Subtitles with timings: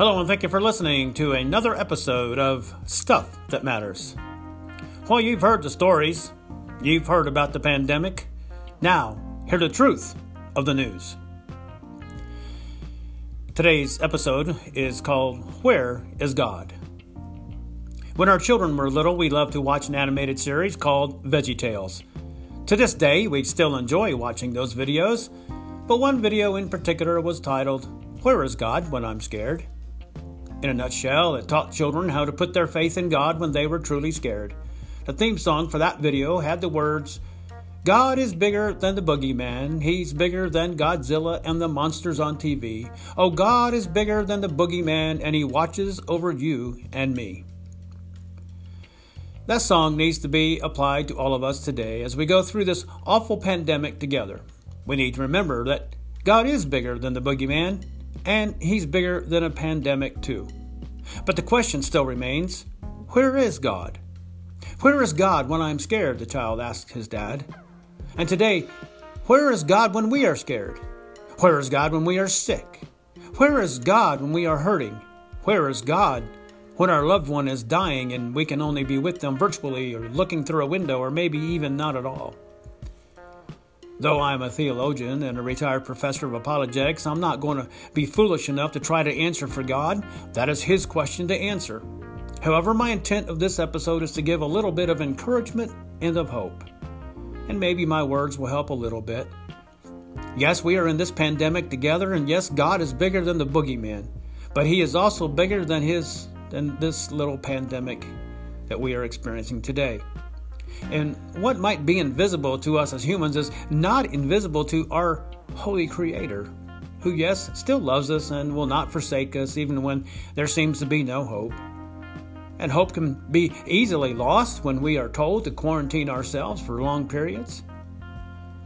[0.00, 4.16] Hello, and thank you for listening to another episode of Stuff That Matters.
[5.10, 6.32] Well, you've heard the stories,
[6.80, 8.26] you've heard about the pandemic.
[8.80, 10.14] Now, hear the truth
[10.56, 11.18] of the news.
[13.54, 16.72] Today's episode is called Where is God?
[18.16, 22.04] When our children were little, we loved to watch an animated series called Veggie Tales.
[22.68, 25.28] To this day, we still enjoy watching those videos,
[25.86, 27.84] but one video in particular was titled,
[28.22, 29.66] Where is God When I'm Scared?
[30.62, 33.66] In a nutshell, it taught children how to put their faith in God when they
[33.66, 34.54] were truly scared.
[35.06, 37.20] The theme song for that video had the words,
[37.82, 39.82] God is bigger than the boogeyman.
[39.82, 42.94] He's bigger than Godzilla and the monsters on TV.
[43.16, 47.44] Oh, God is bigger than the boogeyman, and He watches over you and me.
[49.46, 52.66] That song needs to be applied to all of us today as we go through
[52.66, 54.42] this awful pandemic together.
[54.84, 57.86] We need to remember that God is bigger than the boogeyman,
[58.26, 60.48] and He's bigger than a pandemic, too.
[61.24, 62.66] But the question still remains
[63.08, 63.98] where is God?
[64.80, 66.18] Where is God when I'm scared?
[66.18, 67.44] the child asked his dad.
[68.16, 68.66] And today,
[69.26, 70.78] where is God when we are scared?
[71.40, 72.80] Where is God when we are sick?
[73.36, 75.00] Where is God when we are hurting?
[75.44, 76.22] Where is God
[76.80, 80.08] when our loved one is dying and we can only be with them virtually or
[80.08, 82.34] looking through a window or maybe even not at all.
[84.00, 88.06] Though I'm a theologian and a retired professor of apologetics, I'm not going to be
[88.06, 90.02] foolish enough to try to answer for God.
[90.32, 91.82] That is His question to answer.
[92.40, 96.16] However, my intent of this episode is to give a little bit of encouragement and
[96.16, 96.64] of hope.
[97.50, 99.28] And maybe my words will help a little bit.
[100.34, 104.08] Yes, we are in this pandemic together, and yes, God is bigger than the boogeyman,
[104.54, 108.06] but He is also bigger than His than this little pandemic
[108.68, 110.00] that we are experiencing today.
[110.90, 115.86] And what might be invisible to us as humans is not invisible to our holy
[115.86, 116.48] Creator,
[117.00, 120.04] who, yes, still loves us and will not forsake us even when
[120.34, 121.52] there seems to be no hope.
[122.58, 127.08] And hope can be easily lost when we are told to quarantine ourselves for long
[127.08, 127.62] periods.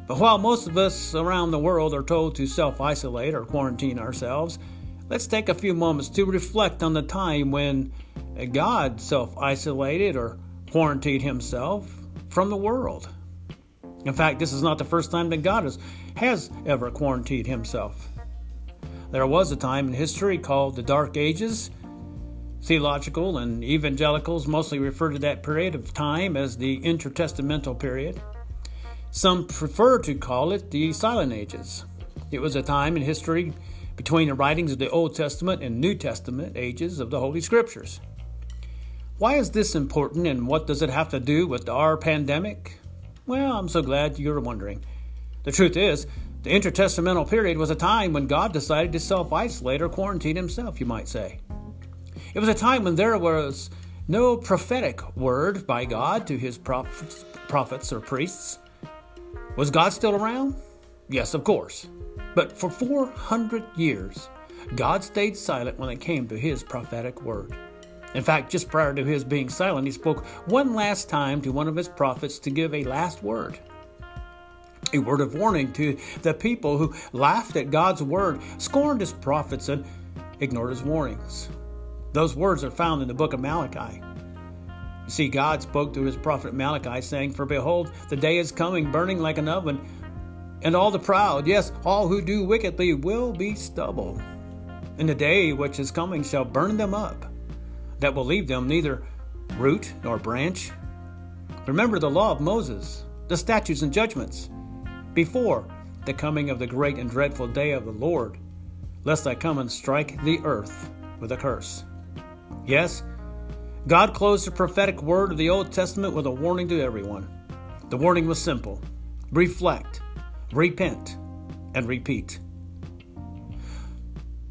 [0.07, 3.99] But while most of us around the world are told to self isolate or quarantine
[3.99, 4.59] ourselves,
[5.09, 7.93] let's take a few moments to reflect on the time when
[8.53, 10.39] God self isolated or
[10.71, 12.03] quarantined himself
[12.34, 13.09] from the world.
[14.05, 15.78] In fact, this is not the first time that God has,
[16.17, 18.09] has ever quarantined himself.
[19.12, 21.71] There was a time in history called the Dark Ages.
[22.62, 28.21] Theological and evangelicals mostly refer to that period of time as the intertestamental period.
[29.12, 31.84] Some prefer to call it the Silent Ages.
[32.33, 33.53] It was a time in history
[33.95, 38.01] between the writings of the Old Testament and New Testament ages of the Holy Scriptures.
[39.19, 42.81] Why is this important and what does it have to do with our pandemic?
[43.27, 44.85] Well, I'm so glad you're wondering.
[45.45, 46.09] The truth is,
[46.43, 50.81] the intertestamental period was a time when God decided to self isolate or quarantine himself,
[50.81, 51.39] you might say.
[52.35, 53.71] It was a time when there was
[54.09, 58.59] no prophetic word by God to his prophets, prophets or priests.
[59.57, 60.57] Was God still around?
[61.09, 61.87] Yes, of course.
[62.35, 64.29] But for 400 years,
[64.75, 67.57] God stayed silent when it came to his prophetic word.
[68.15, 71.69] In fact, just prior to his being silent, he spoke one last time to one
[71.69, 73.59] of his prophets to give a last word.
[74.93, 79.69] A word of warning to the people who laughed at God's word, scorned his prophets,
[79.69, 79.85] and
[80.41, 81.49] ignored his warnings.
[82.13, 84.01] Those words are found in the book of Malachi.
[85.05, 88.93] You see, God spoke to his prophet Malachi, saying, For behold, the day is coming,
[88.93, 89.81] burning like an oven,
[90.63, 94.21] and all the proud, yes, all who do wickedly, will be stubble.
[94.99, 97.27] And the day which is coming shall burn them up,
[98.04, 99.03] that will leave them neither
[99.56, 100.70] root nor branch.
[101.66, 104.50] Remember the law of Moses, the statutes and judgments,
[105.15, 105.66] before
[106.04, 108.37] the coming of the great and dreadful day of the Lord,
[109.04, 111.84] lest I come and strike the earth with a curse.
[112.66, 113.03] Yes,
[113.87, 117.26] God closed the prophetic word of the Old Testament with a warning to everyone.
[117.88, 118.82] The warning was simple
[119.32, 120.03] reflect
[120.53, 121.16] repent,
[121.74, 122.39] and repeat.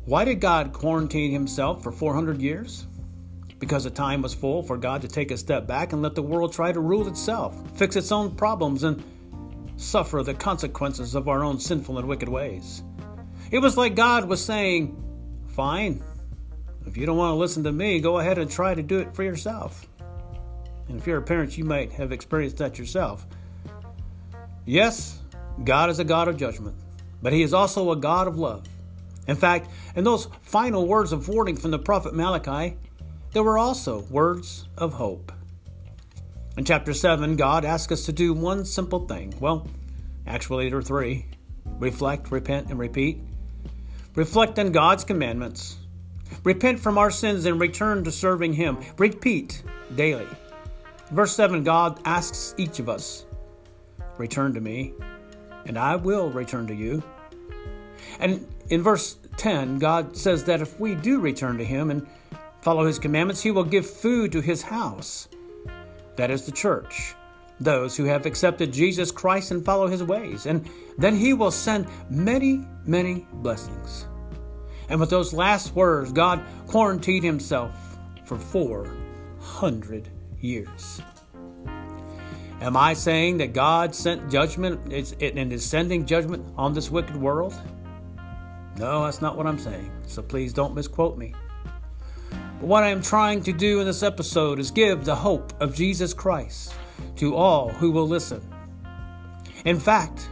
[0.06, 2.88] Why did God quarantine himself for 400 years?
[3.64, 6.22] Because the time was full for God to take a step back and let the
[6.22, 9.02] world try to rule itself, fix its own problems, and
[9.78, 12.84] suffer the consequences of our own sinful and wicked ways.
[13.52, 15.02] It was like God was saying,
[15.56, 16.04] Fine,
[16.86, 19.16] if you don't want to listen to me, go ahead and try to do it
[19.16, 19.88] for yourself.
[20.90, 23.26] And if you're a parent, you might have experienced that yourself.
[24.66, 25.22] Yes,
[25.64, 26.76] God is a God of judgment,
[27.22, 28.66] but He is also a God of love.
[29.26, 32.76] In fact, in those final words of warning from the prophet Malachi,
[33.34, 35.32] there were also words of hope.
[36.56, 39.34] In chapter 7, God asks us to do one simple thing.
[39.40, 39.68] Well,
[40.28, 41.26] actually, there are three
[41.80, 43.20] reflect, repent, and repeat.
[44.16, 45.78] Reflect on God's commandments.
[46.44, 48.78] Repent from our sins and return to serving Him.
[48.98, 49.64] Repeat
[49.96, 50.28] daily.
[51.12, 53.26] Verse 7 God asks each of us,
[54.18, 54.94] Return to me,
[55.66, 57.02] and I will return to you.
[58.20, 62.08] And in verse 10, God says that if we do return to Him and
[62.64, 65.28] follow His commandments, He will give food to His house.
[66.16, 67.14] That is the church,
[67.60, 70.46] those who have accepted Jesus Christ and follow His ways.
[70.46, 74.08] And then He will send many, many blessings.
[74.90, 80.10] And with those last words, God quarantined Himself for 400
[80.40, 81.02] years.
[82.62, 87.54] Am I saying that God sent judgment and is sending judgment on this wicked world?
[88.78, 91.34] No, that's not what I'm saying, so please don't misquote me.
[92.64, 96.14] What I am trying to do in this episode is give the hope of Jesus
[96.14, 96.74] Christ
[97.18, 98.42] to all who will listen.
[99.66, 100.30] In fact,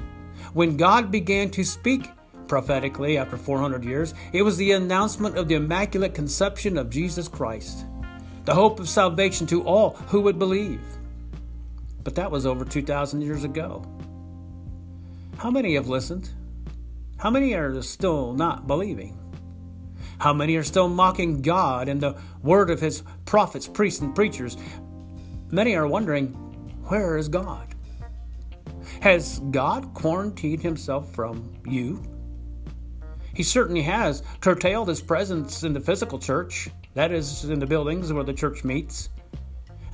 [0.54, 2.10] when God began to speak
[2.48, 7.84] prophetically after 400 years, it was the announcement of the Immaculate Conception of Jesus Christ,
[8.46, 10.80] the hope of salvation to all who would believe.
[12.02, 13.86] But that was over 2,000 years ago.
[15.36, 16.30] How many have listened?
[17.18, 19.21] How many are still not believing?
[20.22, 24.56] How many are still mocking God and the word of his prophets, priests, and preachers?
[25.50, 26.28] Many are wondering,
[26.84, 27.74] where is God?
[29.00, 32.04] Has God quarantined himself from you?
[33.34, 38.14] He certainly has curtailed his presence in the physical church, that is, in the buildings
[38.14, 39.10] where the church meets.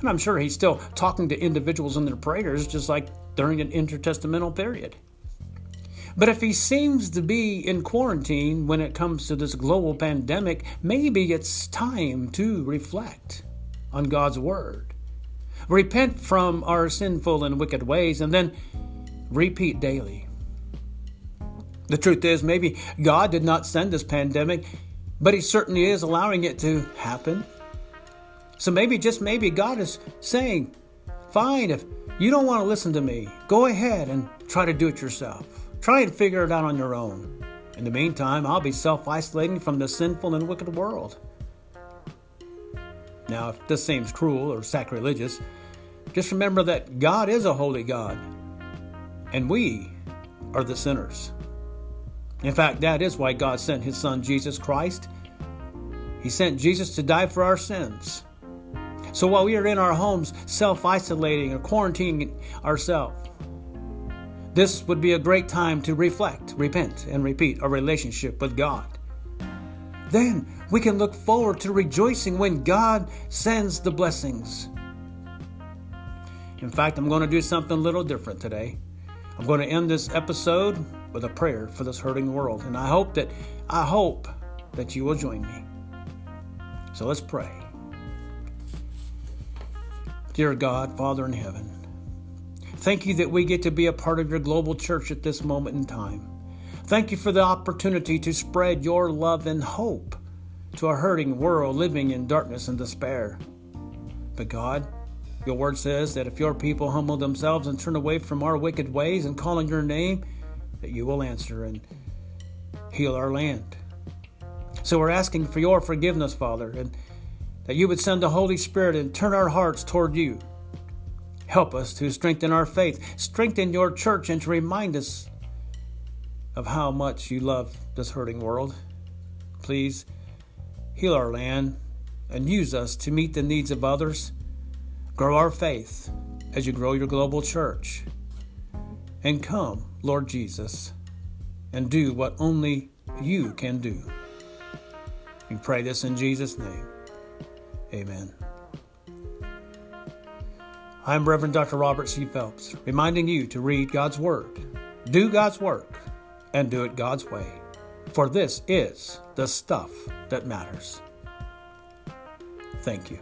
[0.00, 3.70] And I'm sure he's still talking to individuals in their prayers, just like during an
[3.70, 4.94] intertestamental period.
[6.18, 10.64] But if he seems to be in quarantine when it comes to this global pandemic,
[10.82, 13.44] maybe it's time to reflect
[13.92, 14.94] on God's Word.
[15.68, 18.52] Repent from our sinful and wicked ways, and then
[19.30, 20.26] repeat daily.
[21.86, 24.64] The truth is, maybe God did not send this pandemic,
[25.20, 27.44] but He certainly is allowing it to happen.
[28.58, 30.74] So maybe, just maybe, God is saying,
[31.30, 31.84] Fine, if
[32.18, 35.67] you don't want to listen to me, go ahead and try to do it yourself.
[35.80, 37.44] Try and figure it out on your own.
[37.76, 41.16] In the meantime, I'll be self isolating from the sinful and wicked world.
[43.28, 45.40] Now, if this seems cruel or sacrilegious,
[46.12, 48.18] just remember that God is a holy God,
[49.32, 49.90] and we
[50.54, 51.32] are the sinners.
[52.42, 55.08] In fact, that is why God sent His Son Jesus Christ.
[56.22, 58.24] He sent Jesus to die for our sins.
[59.12, 62.34] So while we are in our homes self isolating or quarantining
[62.64, 63.28] ourselves,
[64.54, 68.86] this would be a great time to reflect, repent, and repeat our relationship with God.
[70.10, 74.68] Then we can look forward to rejoicing when God sends the blessings.
[76.58, 78.78] In fact, I'm going to do something a little different today.
[79.38, 82.88] I'm going to end this episode with a prayer for this hurting world, and I
[82.88, 83.28] hope that
[83.70, 84.28] I hope
[84.72, 85.64] that you will join me.
[86.92, 87.50] So let's pray.
[90.32, 91.77] Dear God, Father in heaven,
[92.78, 95.42] Thank you that we get to be a part of your global church at this
[95.42, 96.30] moment in time.
[96.84, 100.14] Thank you for the opportunity to spread your love and hope
[100.76, 103.36] to a hurting world living in darkness and despair.
[104.36, 104.86] But God,
[105.44, 108.92] your word says that if your people humble themselves and turn away from our wicked
[108.92, 110.24] ways and call on your name,
[110.80, 111.80] that you will answer and
[112.92, 113.76] heal our land.
[114.84, 116.96] So we're asking for your forgiveness, Father, and
[117.64, 120.38] that you would send the Holy Spirit and turn our hearts toward you
[121.48, 125.28] Help us to strengthen our faith, strengthen your church, and to remind us
[126.54, 128.74] of how much you love this hurting world.
[129.62, 130.04] Please
[130.94, 131.78] heal our land
[132.30, 134.32] and use us to meet the needs of others.
[135.16, 136.10] Grow our faith
[136.52, 138.04] as you grow your global church.
[139.24, 140.92] And come, Lord Jesus,
[141.72, 142.90] and do what only
[143.22, 144.02] you can do.
[145.48, 146.86] We pray this in Jesus' name.
[147.94, 148.34] Amen.
[151.08, 151.78] I'm Reverend Dr.
[151.78, 152.26] Robert C.
[152.26, 154.60] Phelps, reminding you to read God's Word,
[155.10, 155.98] do God's work,
[156.52, 157.46] and do it God's way.
[158.12, 159.90] For this is the stuff
[160.28, 161.00] that matters.
[162.82, 163.20] Thank you.